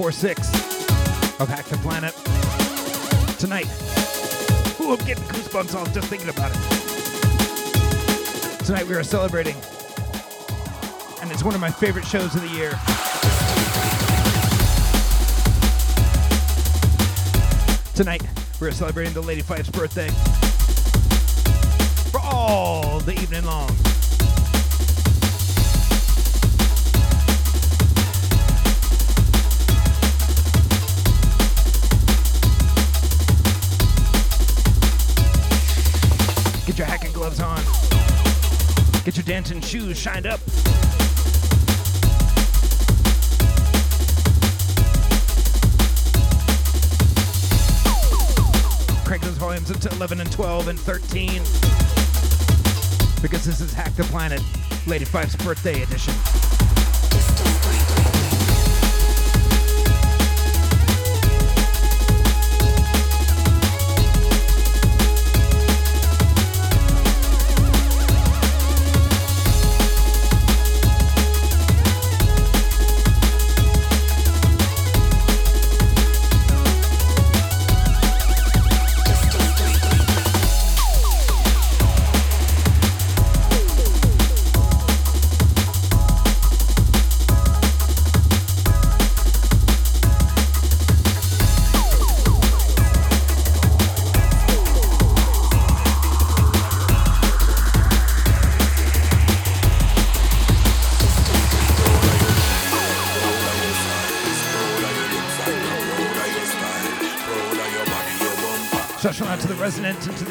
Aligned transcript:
four 0.00 0.12
six 0.12 0.48
of 1.40 1.46
Hack 1.46 1.66
the 1.66 1.76
Planet 1.82 2.14
tonight. 3.38 3.68
Ooh, 4.80 4.92
I'm 4.92 5.04
getting 5.04 5.22
goosebumps 5.24 5.74
all 5.74 5.84
just 5.92 6.08
thinking 6.08 6.30
about 6.30 6.50
it. 6.54 6.56
Tonight 8.64 8.86
we 8.88 8.94
are 8.94 9.02
celebrating, 9.02 9.56
and 11.20 11.30
it's 11.30 11.44
one 11.44 11.54
of 11.54 11.60
my 11.60 11.70
favorite 11.70 12.06
shows 12.06 12.34
of 12.34 12.40
the 12.40 12.48
year. 12.48 12.70
Tonight 17.94 18.22
we 18.58 18.68
are 18.68 18.72
celebrating 18.72 19.12
the 19.12 19.20
Lady 19.20 19.42
Pfeif's 19.42 19.68
birthday 19.68 20.08
for 22.10 22.20
all 22.20 23.00
the 23.00 23.12
evening 23.20 23.44
long. 23.44 23.68
Dancing 39.30 39.60
shoes 39.60 39.96
shined 39.96 40.26
up. 40.26 40.40
Crank 49.04 49.22
those 49.22 49.36
volumes 49.36 49.70
up 49.70 49.78
to 49.82 49.88
11 49.92 50.20
and 50.20 50.32
12 50.32 50.66
and 50.66 50.80
13 50.80 51.42
because 53.22 53.44
this 53.44 53.60
is 53.60 53.72
Hack 53.72 53.94
the 53.94 54.02
Planet, 54.10 54.42
Lady 54.88 55.04
Pfeif's 55.04 55.36
birthday 55.36 55.80
edition. 55.84 56.59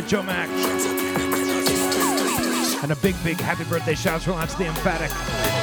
Joe 0.09 0.23
Mack. 0.23 0.49
And 2.81 2.91
a 2.91 2.95
big, 2.95 3.15
big 3.23 3.39
happy 3.39 3.63
birthday 3.65 3.93
shout 3.93 4.27
out 4.27 4.37
Lance 4.37 4.55
the 4.55 4.65
Emphatic. 4.65 5.58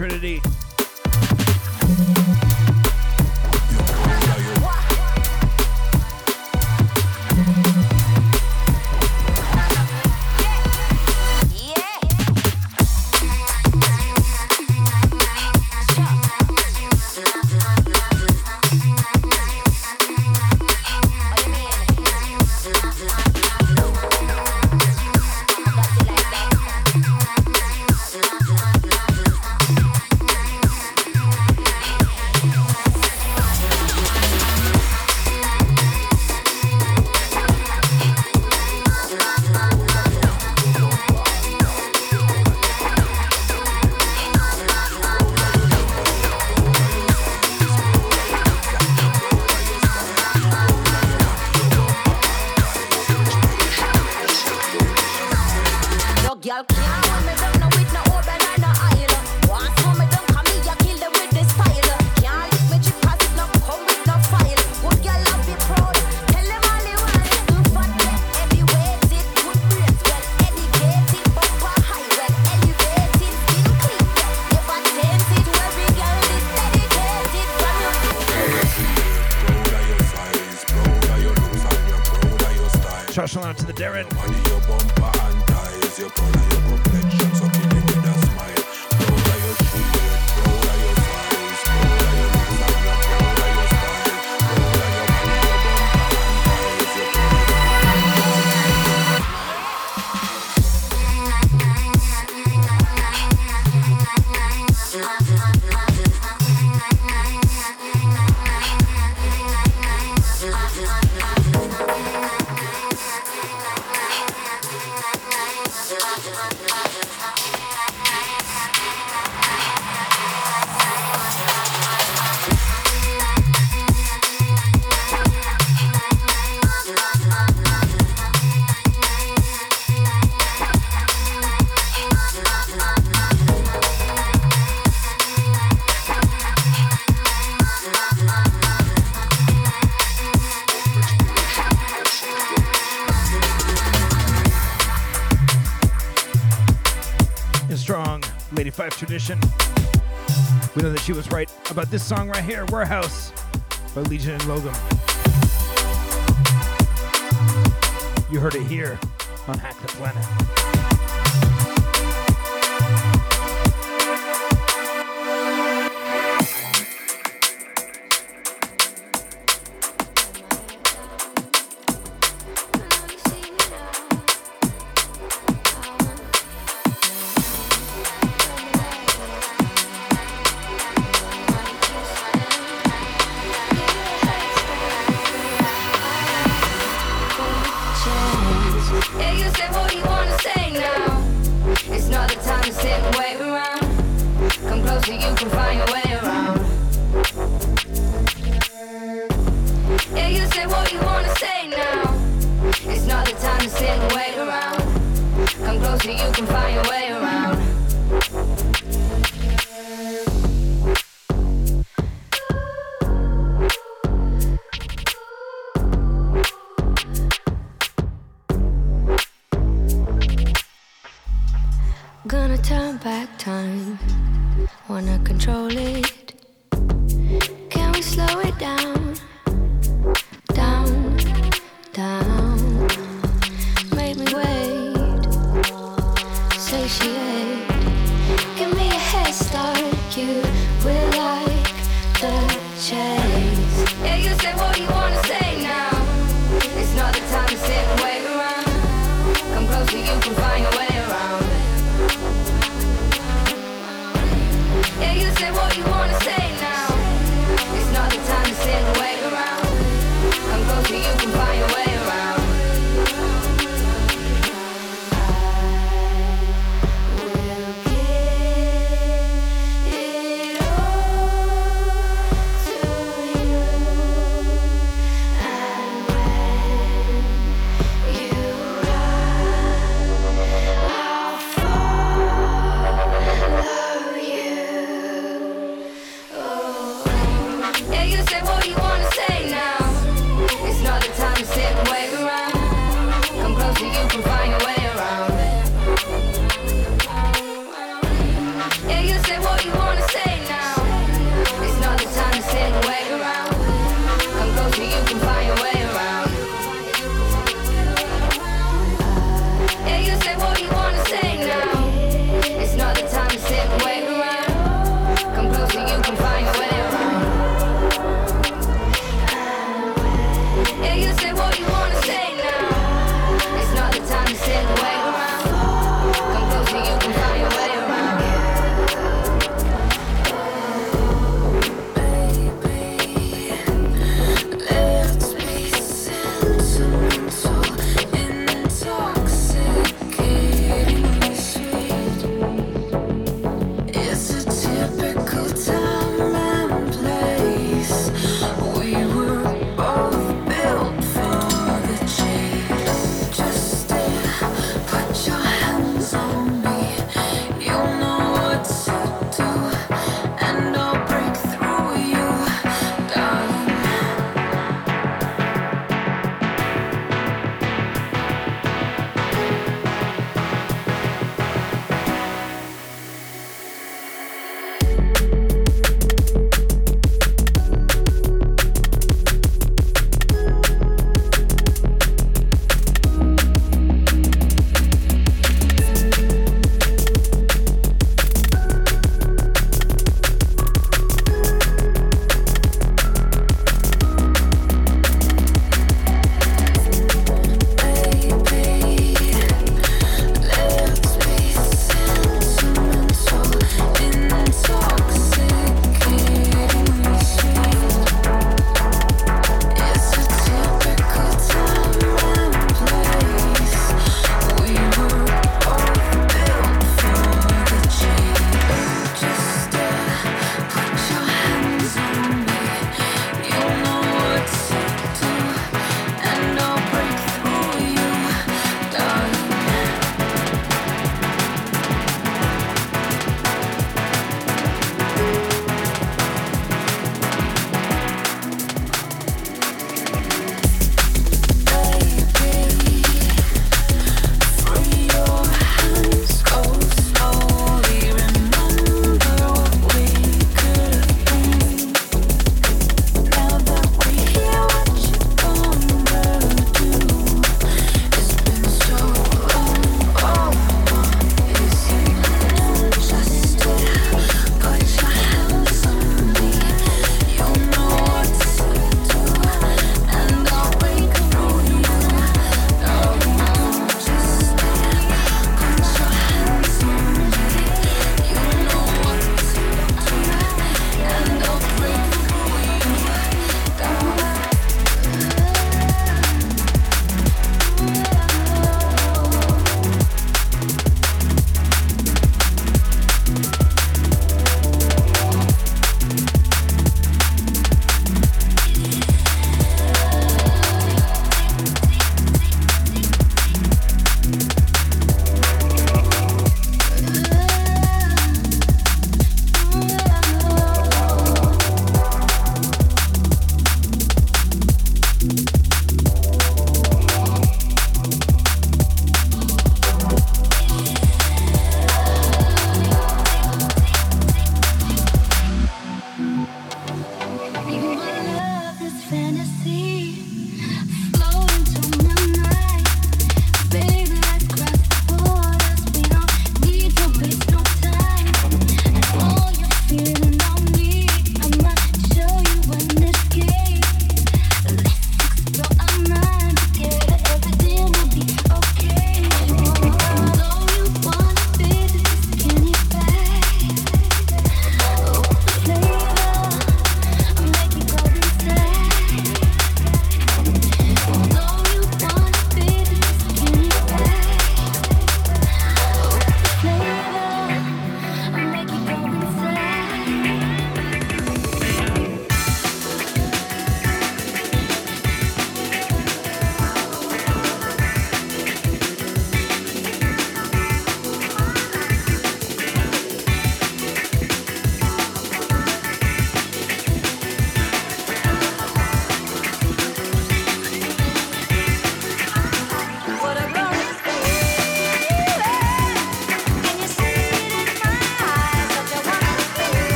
Trinity. 0.00 0.39
We 149.28 150.82
know 150.82 150.92
that 150.92 151.02
she 151.04 151.12
was 151.12 151.30
right 151.30 151.50
about 151.70 151.90
this 151.90 152.02
song 152.02 152.30
right 152.30 152.42
here, 152.42 152.64
Warehouse 152.70 153.32
by 153.94 154.00
Legion 154.02 154.32
and 154.32 154.48
Logan. 154.48 154.72
You 158.32 158.40
heard 158.40 158.54
it 158.54 158.62
here 158.62 158.98
on 159.46 159.58
Hack 159.58 159.78
the 159.82 159.88
Planet. 159.88 160.89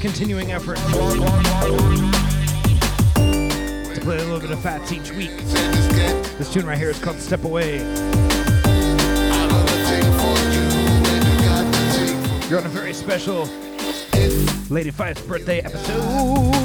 continuing 0.00 0.50
effort 0.50 0.78
to 0.78 0.82
play 4.00 4.16
a 4.16 4.24
little 4.24 4.40
bit 4.40 4.50
of 4.50 4.58
fats 4.60 4.92
each 4.92 5.10
week. 5.12 5.36
This 6.38 6.50
tune 6.50 6.64
right 6.64 6.78
here 6.78 6.88
is 6.88 6.98
called 6.98 7.18
Step 7.18 7.44
Away. 7.44 7.78
You're 12.48 12.60
on 12.60 12.66
a 12.66 12.70
very 12.70 12.94
special 12.94 13.46
Lady 14.70 14.90
Pfeif's 14.90 15.20
birthday 15.22 15.60
episode. 15.60 16.59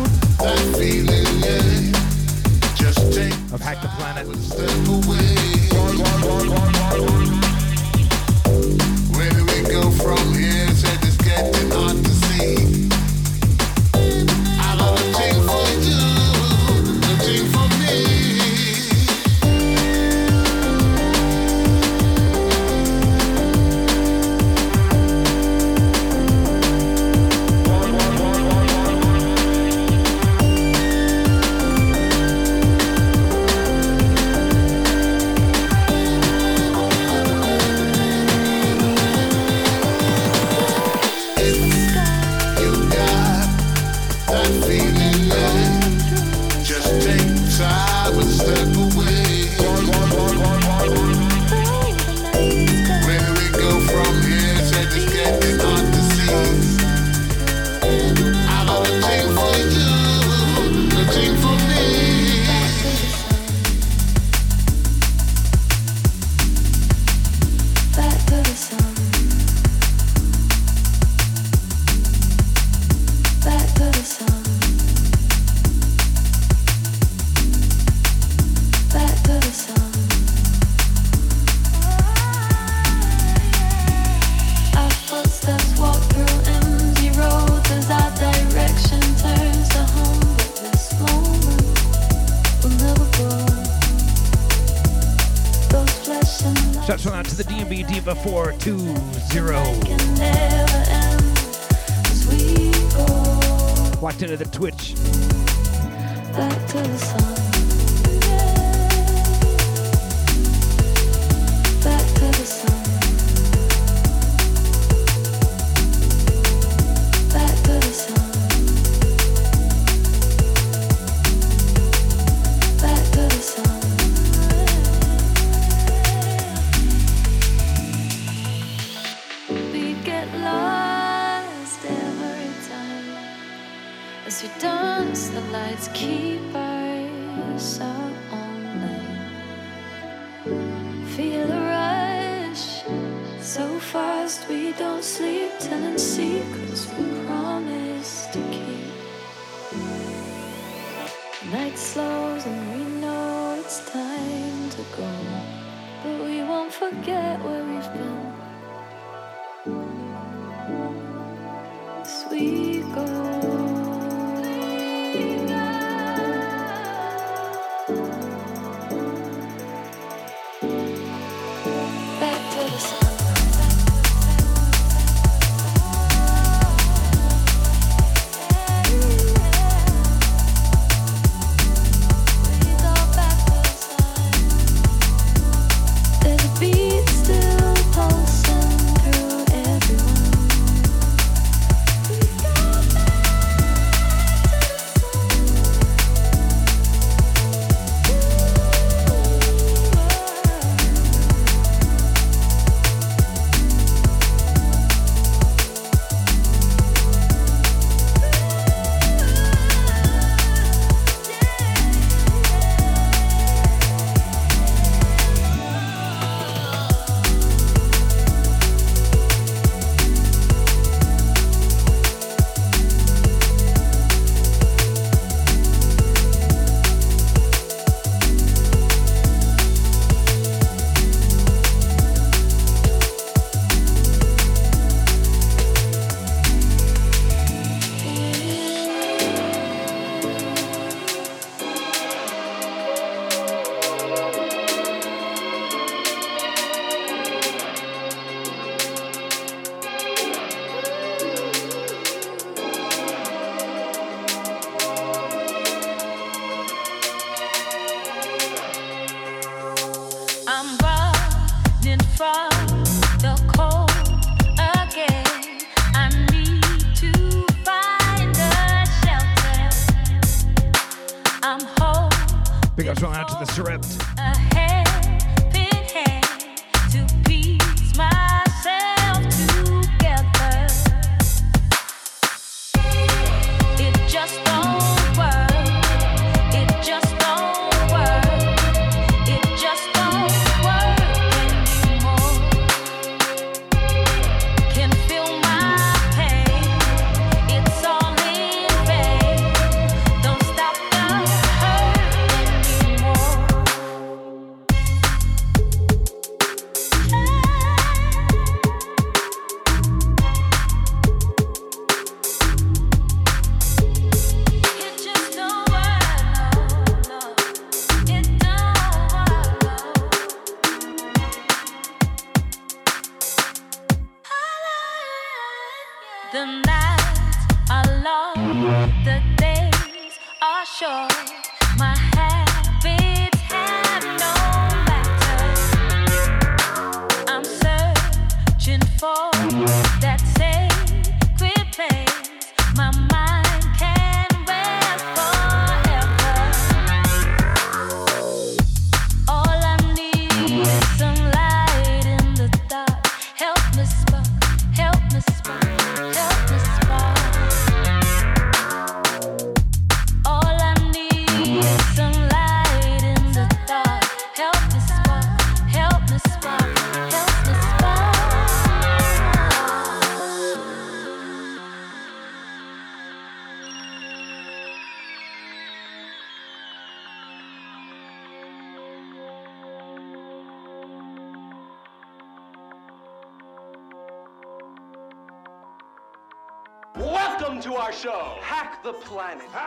Hack 389.17 389.37
the 389.37 389.43
Planet. 389.45 389.45
It 389.45 389.64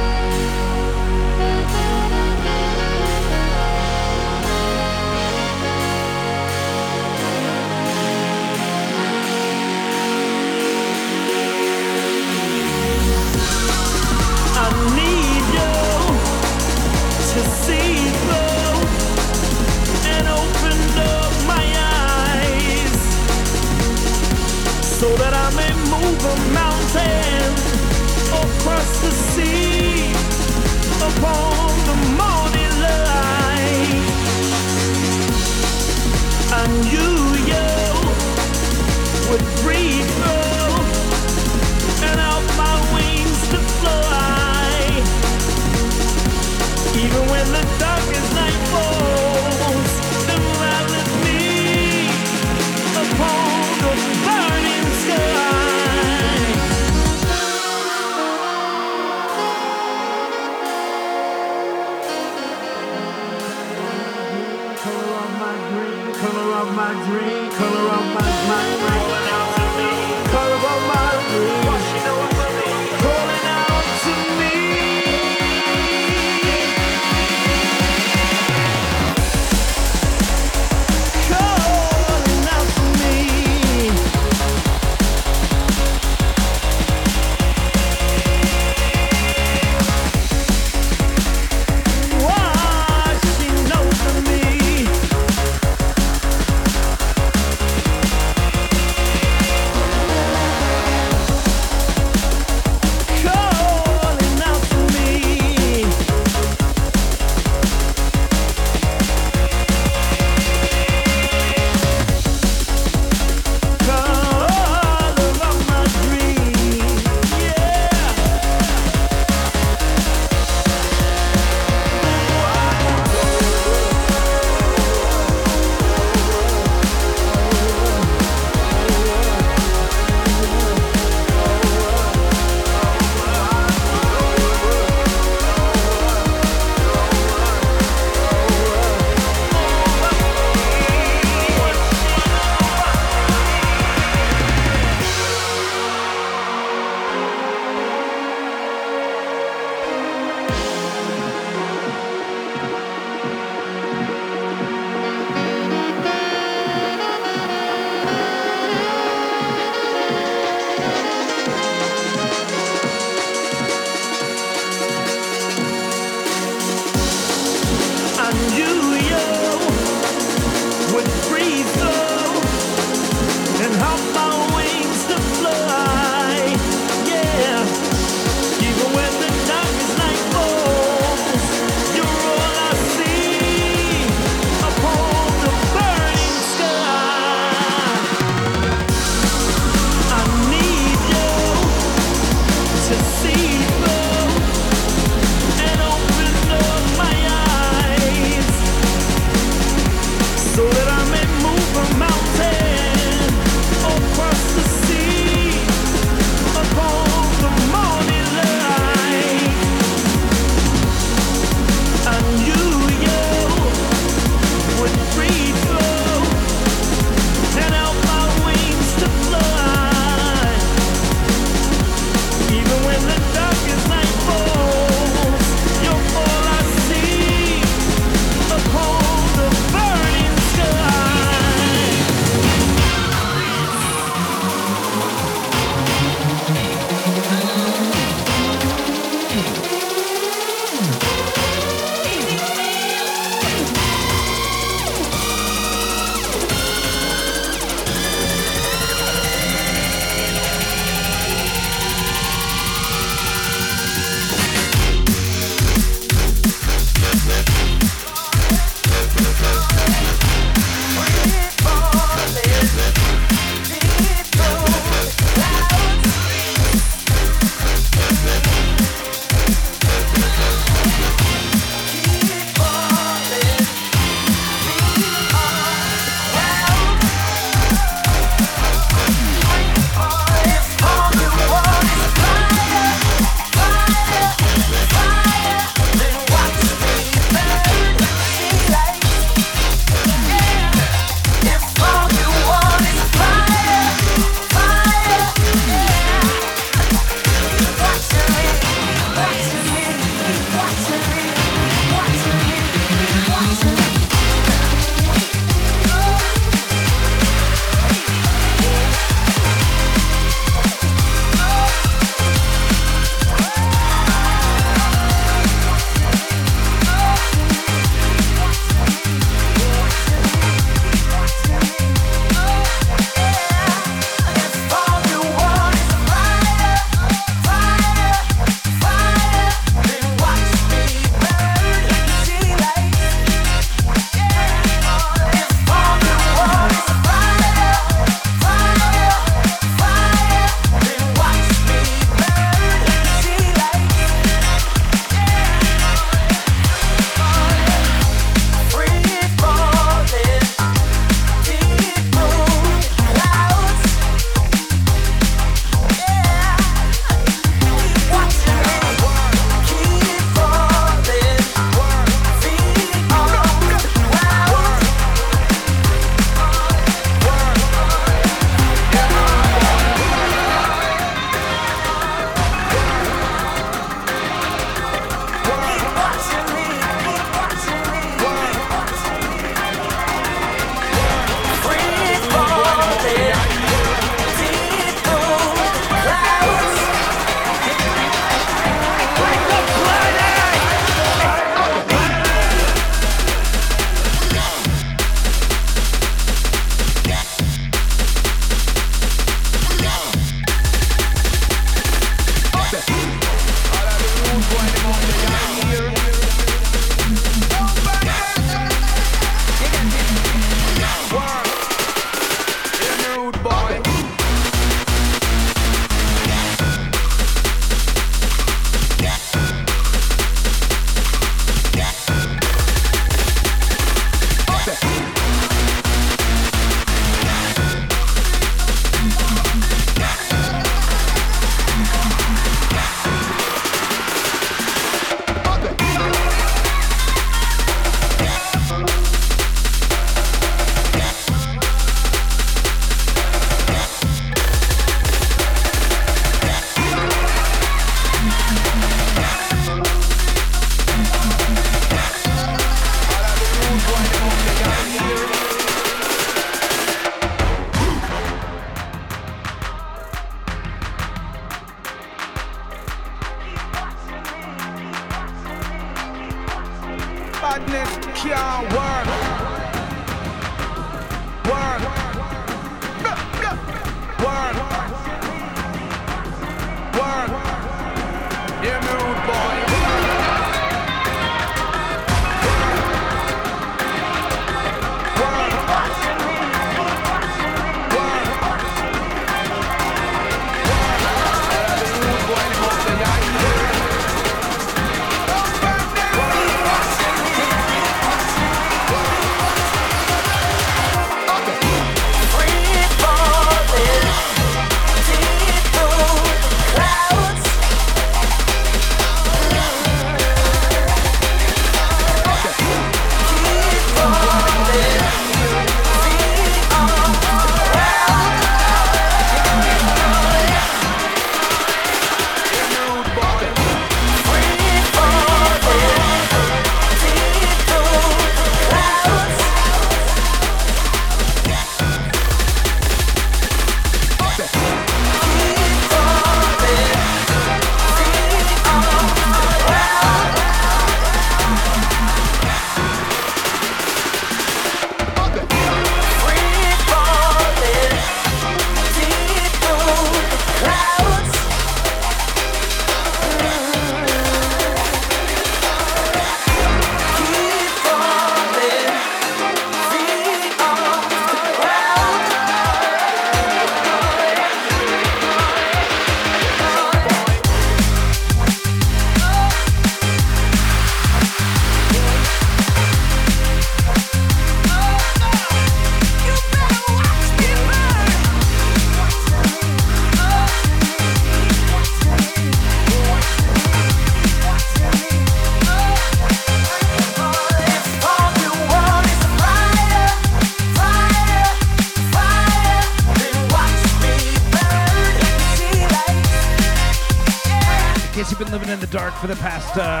for 599.20 599.26
the 599.26 599.36
past 599.36 599.76
uh, 599.76 600.00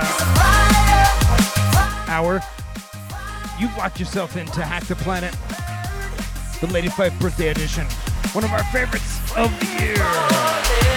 hour, 2.10 2.40
you've 3.60 3.76
locked 3.76 4.00
yourself 4.00 4.38
into 4.38 4.62
Hack 4.62 4.84
the 4.84 4.96
Planet, 4.96 5.36
the 6.60 6.66
Lady 6.72 6.88
Pfeif 6.88 7.18
birthday 7.20 7.48
edition, 7.48 7.86
one 8.32 8.44
of 8.44 8.52
our 8.52 8.64
favorites 8.64 9.20
of 9.36 9.50
the 9.60 9.66
year. 9.84 10.89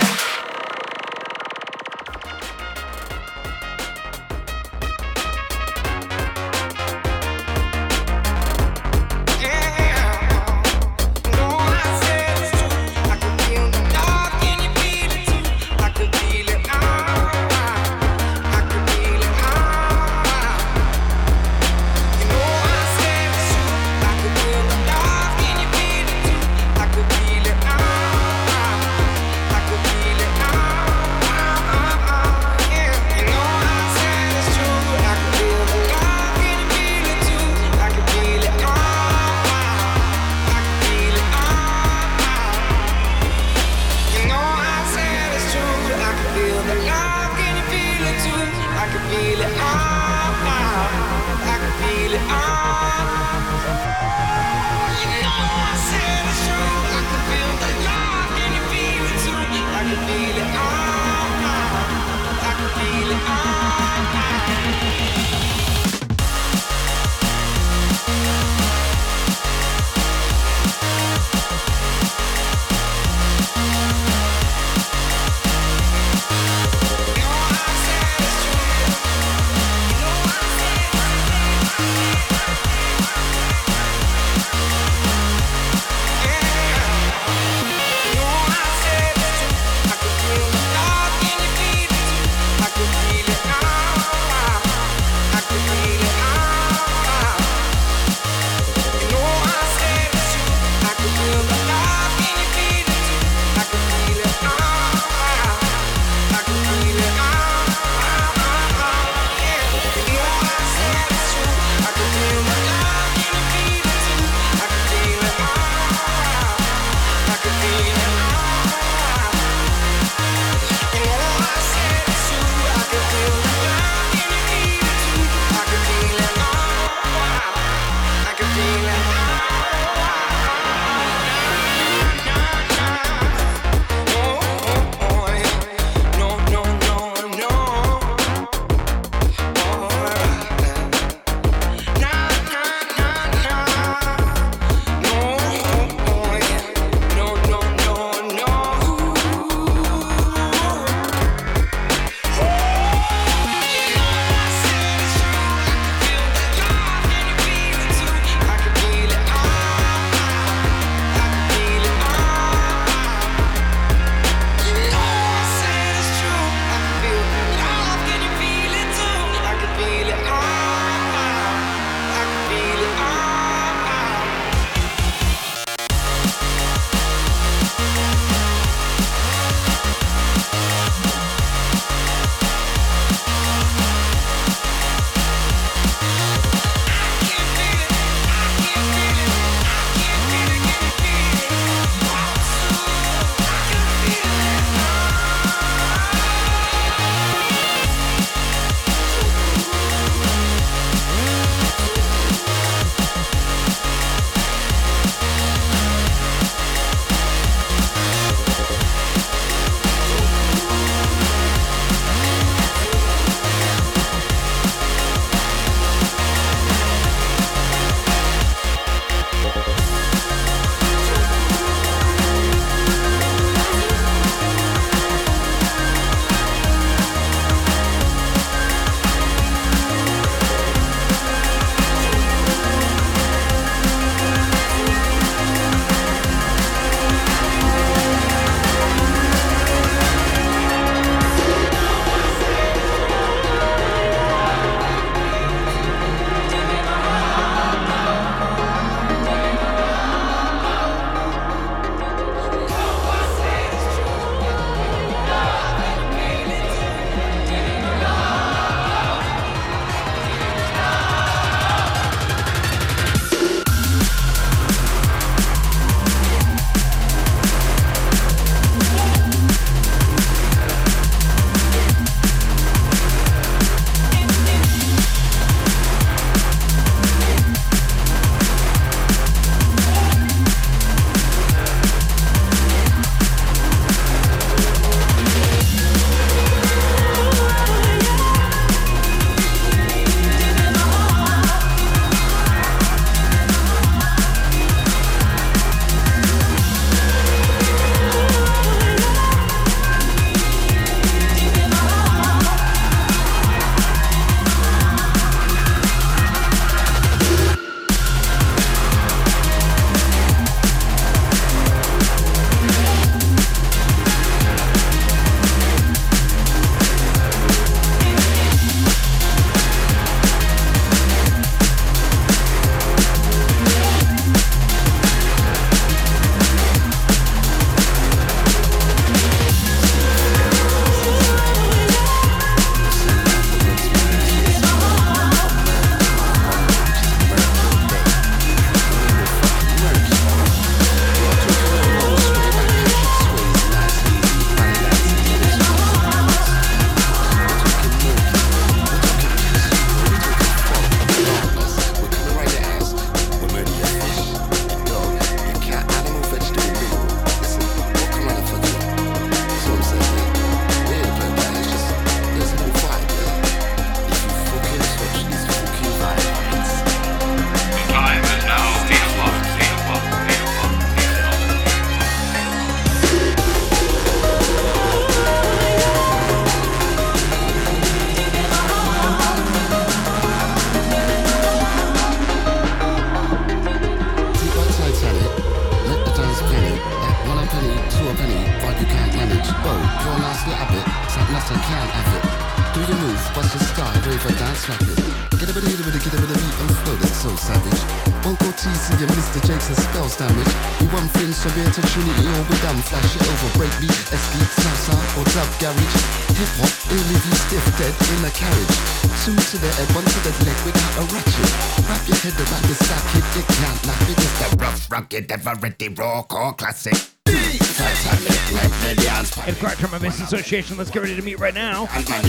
Rough, 415.29 415.45
rugged, 415.45 415.47
ever 415.47 415.59
ready, 415.61 415.89
raw 415.89 416.23
core 416.23 416.53
classic. 416.53 416.93
Titanic, 417.25 418.53
make 418.53 418.95
the 418.95 419.01
dance 419.03 419.37
And 419.47 419.55
Crack 419.57 419.77
from 419.77 420.01
Miss 420.01 420.19
Association, 420.21 420.77
let's 420.77 420.91
get 420.91 421.01
ready 421.01 421.15
to 421.15 421.21
meet 421.21 421.39
right 421.39 421.53
now. 421.53 421.87
and 421.91 422.07
manage. 422.09 422.25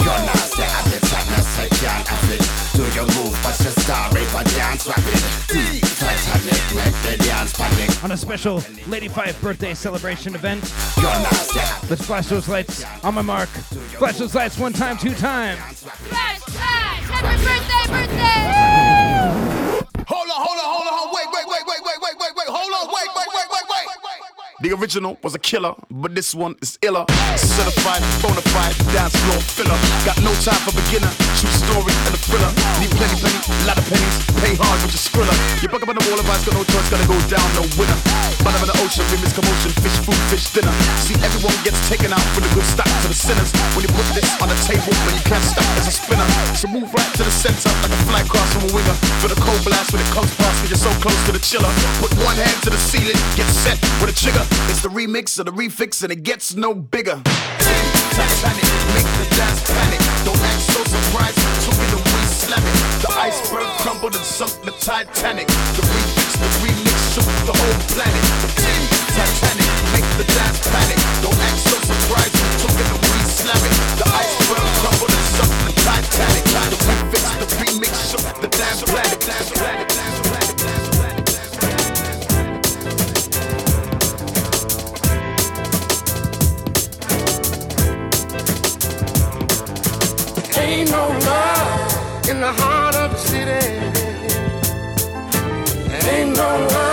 You're 0.00 0.08
nasty 0.08 0.62
at 0.62 0.84
the 0.84 1.06
sadness, 1.06 1.58
I 1.58 1.68
can't 1.68 2.08
have 2.08 2.30
it. 2.32 2.42
Do 2.76 2.82
your 2.94 3.06
move, 3.06 3.38
but 3.42 3.58
your 3.60 3.72
star 3.72 4.10
but 4.12 4.46
dance 4.46 4.86
rapid. 4.86 5.22
Titanic, 5.98 6.74
make 6.74 7.18
the 7.18 7.24
dance 7.24 7.52
panic. 7.56 8.04
On 8.04 8.12
a 8.12 8.16
special 8.16 8.62
Lady 8.86 9.08
Pfeif 9.08 9.40
birthday 9.40 9.74
celebration 9.74 10.34
event. 10.34 10.72
You're 10.96 11.04
nasty. 11.04 11.60
Let's 11.88 12.04
flash 12.04 12.26
those 12.26 12.48
lights 12.48 12.84
on 13.04 13.14
my 13.14 13.22
mark. 13.22 13.48
Flash 13.48 14.18
those 14.18 14.34
lights 14.34 14.58
one 14.58 14.72
time, 14.72 14.96
two 14.98 15.14
times. 15.14 15.77
The 24.68 24.74
original 24.74 25.16
was 25.22 25.34
a 25.34 25.38
killer, 25.38 25.74
but 25.98 26.14
this 26.14 26.34
one 26.34 26.54
is 26.62 26.78
iller. 26.82 27.04
Certified, 27.34 28.02
bona 28.22 28.42
fide, 28.54 28.74
dance 28.94 29.14
floor 29.26 29.40
filler. 29.42 29.78
Got 30.06 30.18
no 30.22 30.30
time 30.38 30.60
for 30.62 30.70
beginner, 30.78 31.10
true 31.34 31.50
story 31.50 31.94
and 32.06 32.14
a 32.14 32.20
thriller. 32.22 32.50
Need 32.78 32.94
plenty, 32.94 33.18
plenty, 33.18 33.40
lot 33.66 33.78
of 33.78 33.86
pennies. 33.90 34.16
Pay 34.38 34.54
hard 34.54 34.78
with 34.86 34.94
your 34.94 35.02
skriller. 35.02 35.36
You 35.58 35.68
buck 35.68 35.82
up 35.82 35.90
on 35.90 35.98
the 35.98 36.06
wall 36.06 36.18
of 36.18 36.26
ice, 36.30 36.46
got 36.46 36.54
no 36.54 36.62
choice, 36.62 36.88
gotta 36.90 37.06
go 37.10 37.18
down, 37.26 37.46
no 37.58 37.66
winner. 37.74 37.98
Bottom 38.46 38.62
of 38.62 38.68
the 38.70 38.78
ocean, 38.86 39.02
remix 39.10 39.34
commotion, 39.34 39.74
fish 39.82 39.98
food, 40.06 40.20
fish 40.30 40.46
dinner. 40.54 40.72
See, 41.02 41.18
everyone 41.18 41.58
gets 41.66 41.78
taken 41.90 42.14
out 42.14 42.22
for 42.30 42.40
the 42.40 42.50
good 42.54 42.66
stock 42.70 42.88
to 43.02 43.08
the 43.10 43.18
sinners. 43.18 43.50
When 43.74 43.82
you 43.82 43.90
put 43.90 44.06
this 44.14 44.28
on 44.38 44.46
the 44.46 44.58
table, 44.62 44.94
when 45.02 45.18
you 45.18 45.24
can't 45.26 45.42
stop 45.42 45.66
as 45.82 45.90
a 45.90 45.94
spinner. 45.94 46.26
So 46.54 46.70
move 46.70 46.86
right 46.94 47.12
to 47.18 47.24
the 47.26 47.34
center 47.34 47.70
like 47.82 47.90
a 47.90 48.00
fly 48.06 48.22
cross 48.30 48.46
from 48.54 48.70
a 48.70 48.70
winger. 48.70 48.94
For 49.18 49.26
the 49.26 49.38
cold 49.42 49.62
blast 49.66 49.90
when 49.90 50.02
it 50.02 50.10
comes 50.14 50.30
past, 50.38 50.62
when 50.62 50.70
you're 50.70 50.78
so 50.78 50.92
close 51.02 51.18
to 51.26 51.32
the 51.34 51.42
chiller. 51.42 51.70
Put 51.98 52.14
one 52.22 52.38
hand 52.38 52.58
to 52.62 52.70
the 52.70 52.78
ceiling, 52.78 53.18
get 53.34 53.50
set 53.50 53.78
with 53.98 54.14
a 54.14 54.16
trigger. 54.16 54.44
It's 54.70 54.82
the 54.82 54.92
remix 54.92 55.38
of 55.42 55.46
the 55.50 55.54
refix, 55.54 55.87
and 55.88 56.12
it 56.12 56.22
gets 56.22 56.54
no 56.54 56.74
bigger. 56.74 57.16
Titanic, 57.24 58.68
make 58.92 59.08
the 59.16 59.26
dance 59.36 59.62
panic. 59.64 60.00
Don't 60.22 60.36
act 60.36 60.60
so 60.68 60.84
surprised, 60.84 61.40
took 61.64 61.80
it 61.80 61.96
we 61.96 62.20
slam 62.28 62.60
it. 62.60 62.76
The 63.00 63.10
iceberg 63.16 63.66
crumbled 63.80 64.14
and 64.14 64.24
sunk 64.24 64.52
the 64.64 64.72
Titanic. 64.84 65.46
The 65.48 65.84
remix, 65.88 66.28
the 66.36 66.50
remix 66.60 66.98
shook 67.14 67.28
the 67.48 67.56
whole 67.56 67.78
planet. 67.96 68.24
Titanic, 69.16 69.70
make 69.96 70.08
the 70.20 70.26
dance 70.28 70.60
panic. 70.68 71.00
Don't 71.24 71.40
act 71.40 71.58
so 71.64 71.76
surprised, 71.80 72.36
took 72.60 72.76
it 72.76 72.88
and 72.92 73.07
Ain't 90.78 90.92
no 90.92 91.08
love 91.08 92.28
in 92.28 92.40
the 92.40 92.52
heart 92.52 92.94
of 92.94 93.10
the 93.10 93.18
city. 93.18 93.66
Ain't 96.06 96.36
no 96.36 96.68
love 96.72 96.87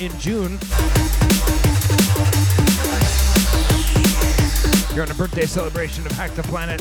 in 0.00 0.18
June. 0.18 0.58
You're 4.94 5.04
on 5.04 5.10
a 5.10 5.14
birthday 5.14 5.44
celebration 5.44 6.06
of 6.06 6.12
Hack 6.12 6.30
the 6.30 6.42
Planet. 6.44 6.80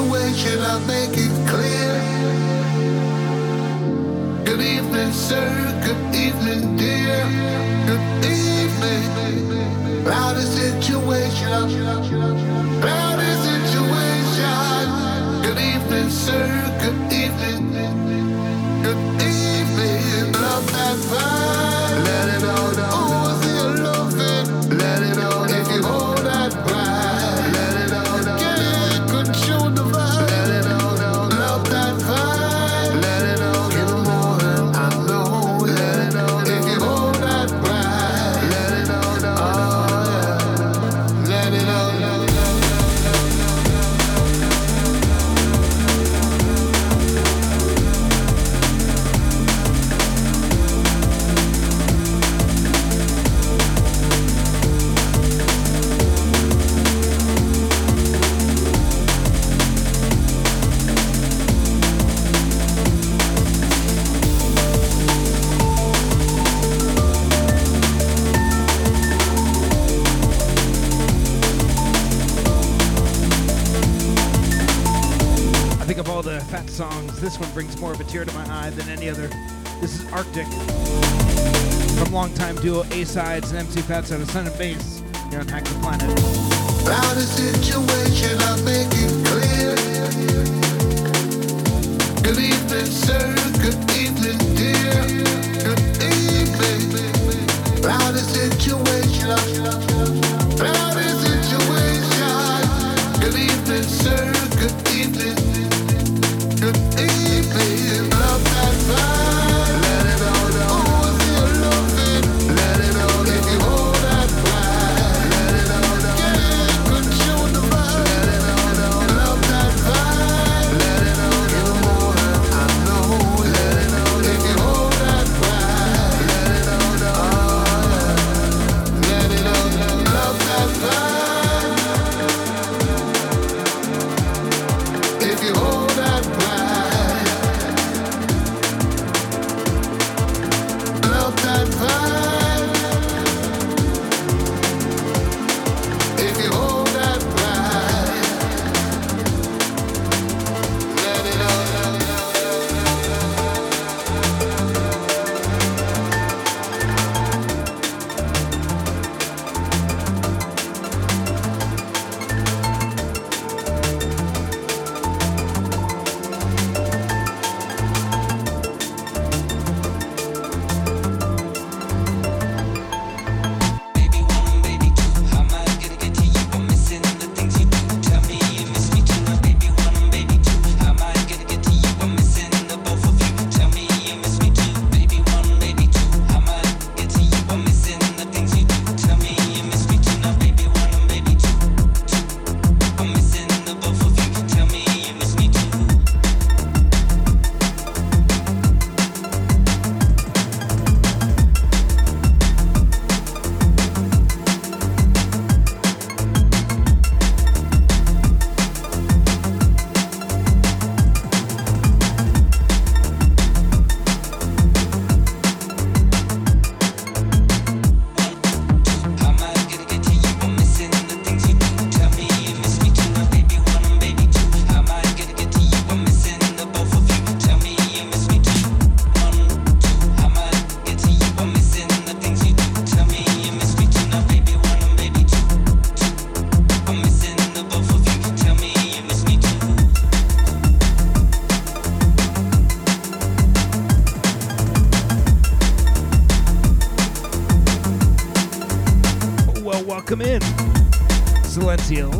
situation, 0.00 0.58
I'll 0.60 0.80
make 0.86 1.12
it 1.12 1.32
clear. 1.48 1.92
Good 4.44 4.62
evening, 4.62 5.12
sir. 5.12 5.48
Good 5.84 6.14
evening, 6.14 6.76
dear. 6.76 7.24
Good 7.86 8.24
evening. 8.24 10.04
Cloudy 10.04 10.40
situation. 10.40 11.48
Cloudy 12.80 13.32
situation. 13.48 14.86
Good 15.42 15.58
evening, 15.58 16.10
sir. 16.10 16.69
B-sides 83.00 83.50
and 83.52 83.60
empty 83.60 83.80
pads 83.80 84.12
on 84.12 84.20
of 84.20 84.30
Sun 84.30 84.46
and 84.46 84.58
Bass 84.58 85.02
here 85.30 85.40
on 85.40 85.48
Hack 85.48 85.64
the 85.64 85.72
Planet. 85.80 86.06
About 86.82 87.16
a 87.16 87.22
situation, 87.22 88.38
I'll 88.42 88.62
make 88.62 88.92
it 88.92 89.10
clear. 89.24 89.74
Good 92.22 92.38
evening, 92.38 92.84
sir. 92.84 93.34
Good 93.62 93.80
evening, 93.96 94.36
dear. 94.54 95.00
Good 95.64 95.80
evening. 96.12 96.92
About 97.78 98.12
a 98.12 98.18
situation. 98.18 99.30
About 100.60 100.96
a 100.98 101.08
situation. 101.24 102.12
Good 103.22 103.38
evening, 103.38 103.82
sir. 103.84 104.39
Brazil. 251.90 252.19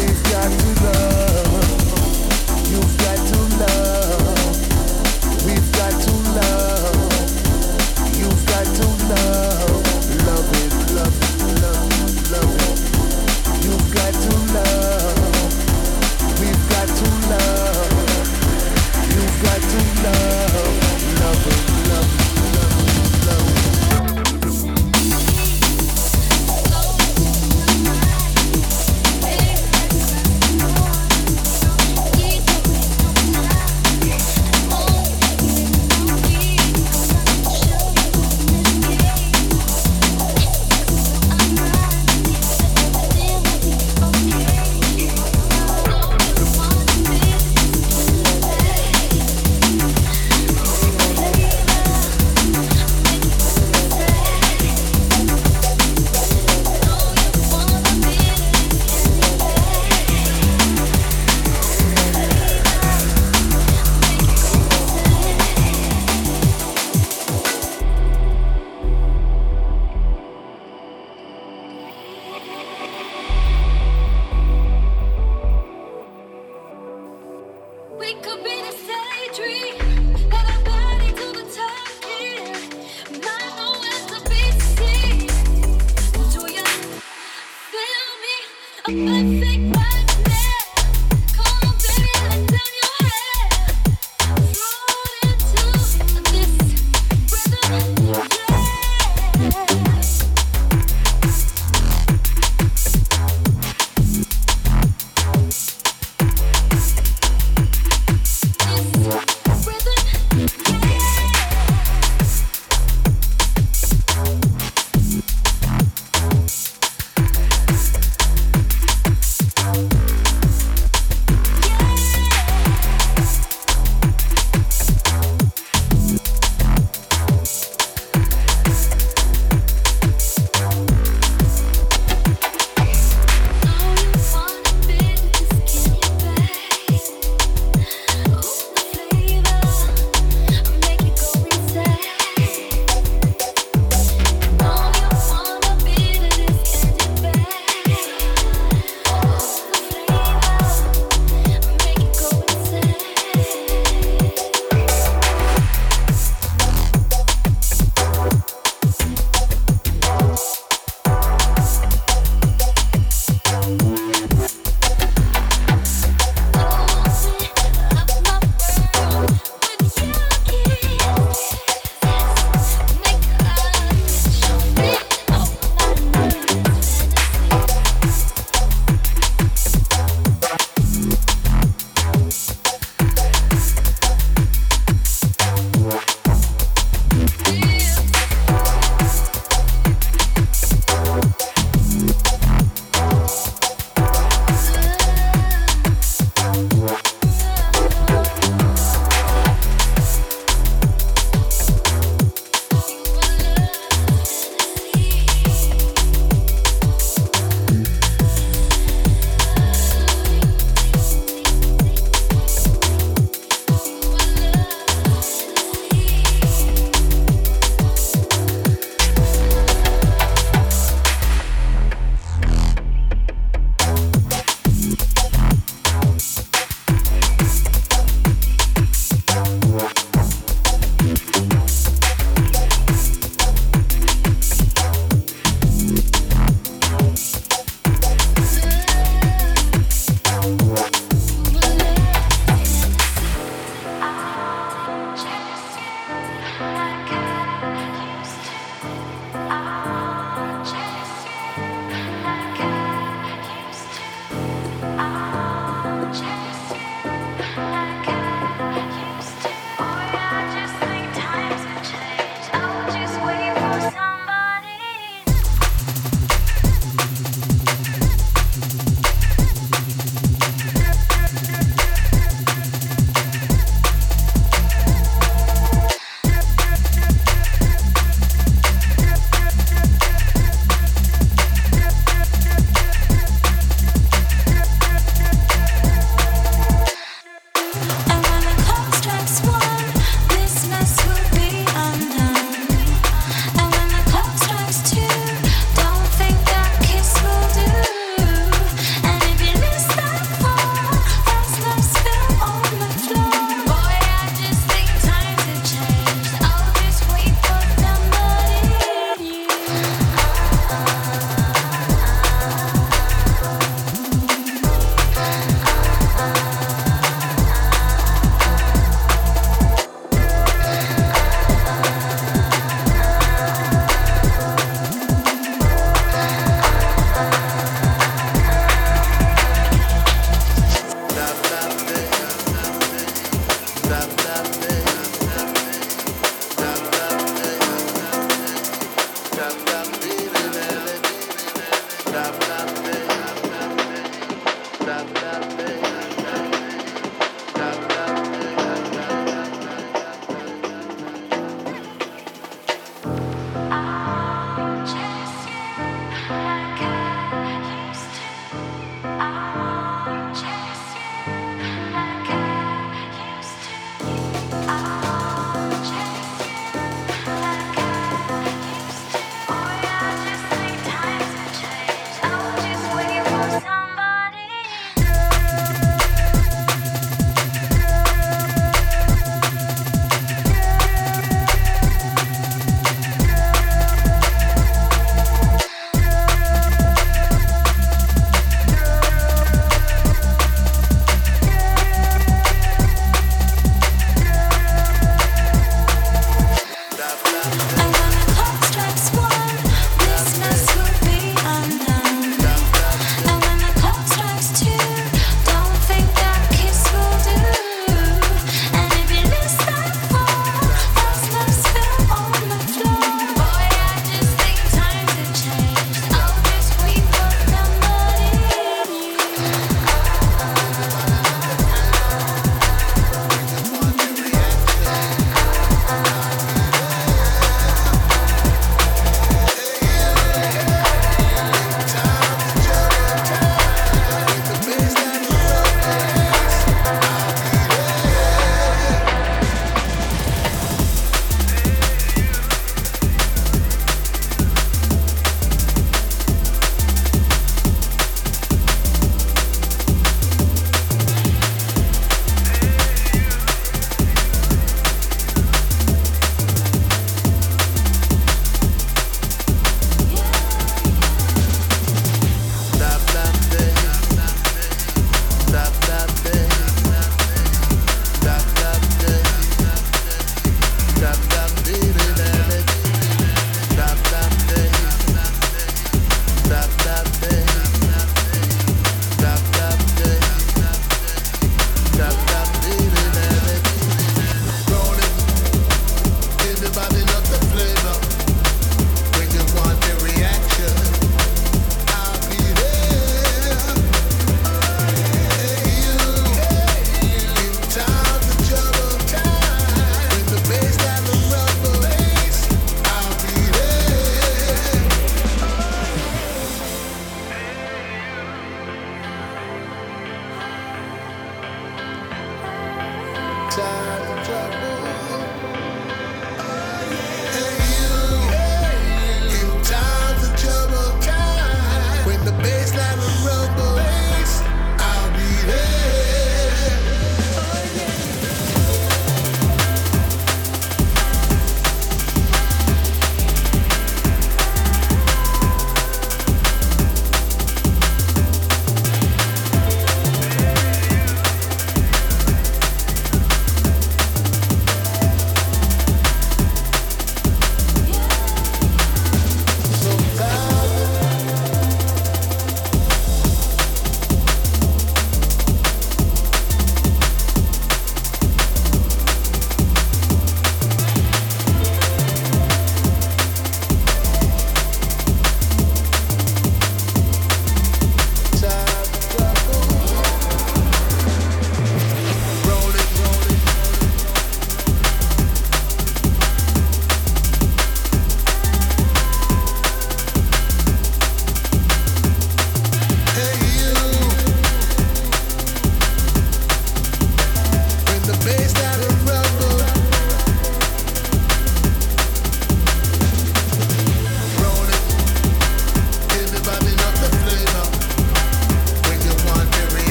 we've 0.00 0.22
got 0.24 0.50
to 0.50 0.84
love. 0.84 1.29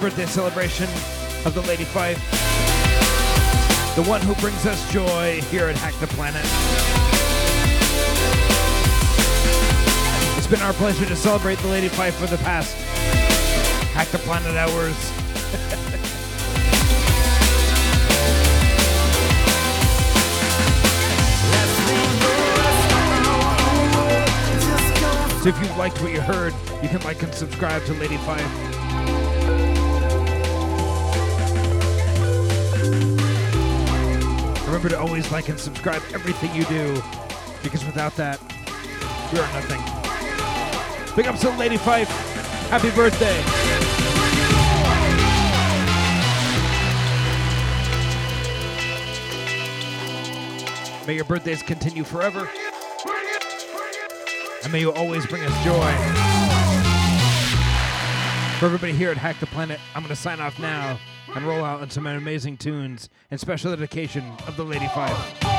Birthday 0.00 0.24
celebration 0.24 0.86
of 1.44 1.52
the 1.52 1.60
Lady 1.62 1.84
Pfeif, 1.84 2.16
the 3.94 4.02
one 4.08 4.22
who 4.22 4.34
brings 4.36 4.64
us 4.64 4.90
joy 4.90 5.42
here 5.50 5.66
at 5.66 5.76
Hack 5.76 5.92
the 6.00 6.06
Planet. 6.06 6.42
It's 10.38 10.46
been 10.46 10.62
our 10.62 10.72
pleasure 10.72 11.04
to 11.04 11.14
celebrate 11.14 11.58
the 11.58 11.68
Lady 11.68 11.88
Pfeif 11.90 12.12
for 12.12 12.26
the 12.28 12.38
past 12.38 12.74
Hack 13.92 14.08
the 14.08 14.18
Planet 14.20 14.56
hours. 14.56 14.96
So 25.42 25.48
if 25.48 25.58
you 25.58 25.74
liked 25.78 26.02
what 26.02 26.12
you 26.12 26.20
heard, 26.20 26.52
you 26.82 26.90
can 26.90 27.00
like 27.00 27.22
and 27.22 27.32
subscribe 27.32 27.82
to 27.86 27.94
Lady 27.94 28.18
Pfeif. 28.18 28.89
Remember 34.82 34.96
to 34.96 35.02
always 35.02 35.30
like 35.30 35.50
and 35.50 35.60
subscribe 35.60 36.00
everything 36.14 36.54
you 36.54 36.64
do, 36.64 37.02
because 37.62 37.84
without 37.84 38.16
that, 38.16 38.40
you 39.30 39.38
are 39.38 39.52
nothing. 39.52 41.14
Big 41.14 41.26
ups 41.26 41.42
to 41.42 41.50
Lady 41.58 41.76
Pfeif. 41.76 42.06
Happy 42.70 42.90
birthday. 42.92 43.36
May 51.06 51.14
your 51.14 51.26
birthdays 51.26 51.62
continue 51.62 52.02
forever. 52.02 52.48
And 54.62 54.72
may 54.72 54.80
you 54.80 54.94
always 54.94 55.26
bring 55.26 55.42
us 55.42 55.52
joy. 55.62 55.92
For 58.58 58.64
everybody 58.64 58.94
here 58.94 59.10
at 59.10 59.18
Hack 59.18 59.40
the 59.40 59.46
Planet, 59.46 59.78
I'm 59.94 60.00
going 60.00 60.08
to 60.08 60.16
sign 60.16 60.40
off 60.40 60.58
now 60.58 60.98
and 61.34 61.46
roll 61.46 61.64
out 61.64 61.80
on 61.80 61.90
some 61.90 62.06
amazing 62.06 62.56
tunes 62.56 63.08
and 63.30 63.38
special 63.38 63.74
dedication 63.74 64.24
of 64.46 64.56
the 64.56 64.64
Lady 64.64 64.86
Pfeif. 64.86 65.49